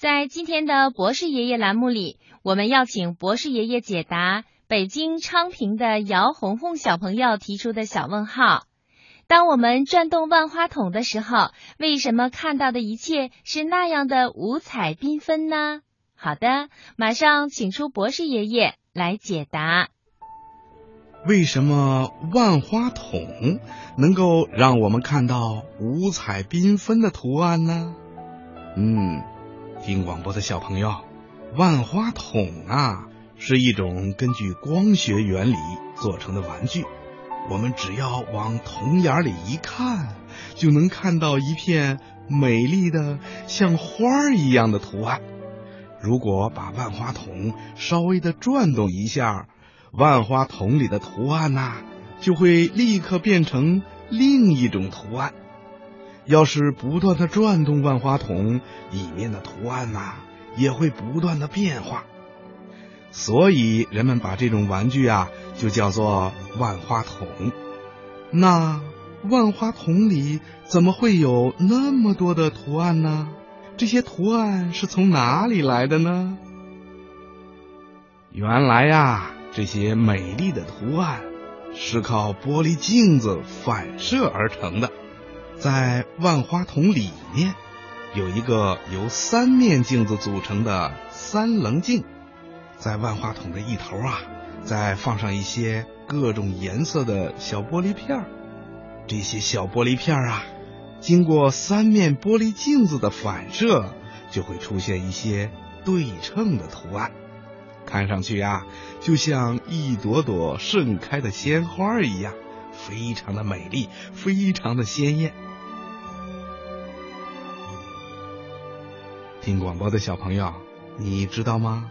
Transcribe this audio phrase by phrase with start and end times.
[0.00, 8.62] 在今天的博士爷爷栏目里，我们要请博士爷爷解答北京昌平的姚红红小朋友提出的小问号：
[9.26, 15.80] 当我们转动万花筒的时候，为什么看到的一切是那样的五彩缤纷呢？
[16.16, 19.88] 好的，马上请出博士爷爷来解答。
[21.26, 23.60] 为什么万花筒
[23.98, 27.94] 能够让我们看到五彩缤纷的图案呢？
[28.78, 29.22] 嗯。
[29.82, 30.94] 听广播的小朋友，
[31.56, 33.06] 万花筒啊
[33.38, 35.56] 是一种根据光学原理
[35.96, 36.84] 做成的玩具。
[37.48, 40.14] 我们只要往筒眼里一看，
[40.54, 41.98] 就能看到一片
[42.28, 45.22] 美丽的像花一样的图案。
[46.02, 49.48] 如果把万花筒稍微的转动一下，
[49.92, 51.78] 万花筒里的图案呐
[52.20, 55.32] 就会立刻变成另一种图案。
[56.30, 58.60] 要是不断的转动万花筒，
[58.92, 60.14] 里面的图案呐
[60.56, 62.04] 也会不断的变化，
[63.10, 67.26] 所以人们把这种玩具啊就叫做万花筒。
[68.30, 68.80] 那
[69.28, 73.28] 万花筒里怎么会有那么多的图案呢？
[73.76, 76.38] 这些图案是从哪里来的呢？
[78.30, 81.22] 原来呀，这些美丽的图案
[81.74, 84.92] 是靠玻璃镜子反射而成的。
[85.60, 87.54] 在万花筒里面
[88.14, 92.02] 有一个由三面镜子组成的三棱镜，
[92.78, 94.22] 在万花筒的一头啊，
[94.64, 98.24] 再放上一些各种颜色的小玻璃片儿。
[99.06, 100.44] 这些小玻璃片儿啊，
[100.98, 103.92] 经过三面玻璃镜子的反射，
[104.30, 105.50] 就会出现一些
[105.84, 107.12] 对称的图案，
[107.84, 108.64] 看上去啊，
[109.02, 112.32] 就像一朵朵盛开的鲜花一样，
[112.72, 115.34] 非常的美丽，非常的鲜艳。
[119.40, 120.52] 听广播的小朋友，
[120.98, 121.88] 你知道吗？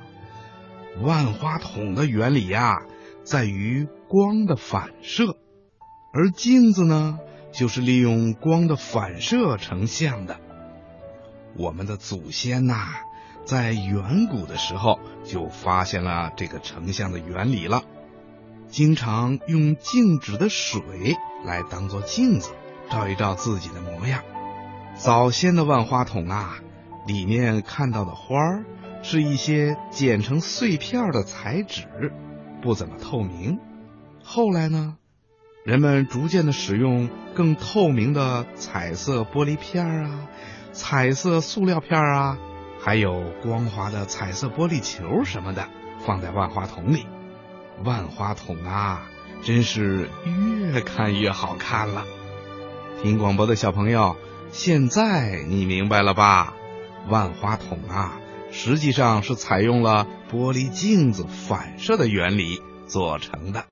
[1.01, 2.83] 万花筒的原理呀，
[3.23, 5.35] 在于光的反射，
[6.13, 7.17] 而镜子呢，
[7.51, 10.39] 就是利用光的反射成像的。
[11.57, 12.85] 我们的祖先呐，
[13.45, 17.81] 在远古的时候就发现了这个成像的原理了，
[18.67, 20.81] 经常用静止的水
[21.43, 22.51] 来当做镜子，
[22.91, 24.21] 照一照自己的模样。
[24.95, 26.59] 早先的万花筒啊。
[27.09, 28.65] 里面看到的花儿
[29.01, 31.87] 是一些剪成碎片的彩纸，
[32.61, 33.57] 不怎么透明。
[34.23, 34.95] 后来呢，
[35.65, 40.27] 人们逐渐的使用更透明的彩色玻璃片啊、
[40.71, 42.37] 彩色塑料片啊，
[42.79, 45.67] 还有光滑的彩色玻璃球什么的，
[46.05, 47.07] 放在万花筒里。
[47.83, 49.09] 万花筒啊，
[49.41, 50.07] 真是
[50.71, 52.05] 越看越好看了。
[53.01, 54.15] 听广播的小朋友，
[54.51, 56.53] 现在你明白了吧？
[57.07, 58.19] 万花筒啊，
[58.51, 63.65] 实际上是采用了玻璃镜子反射的原理做成的。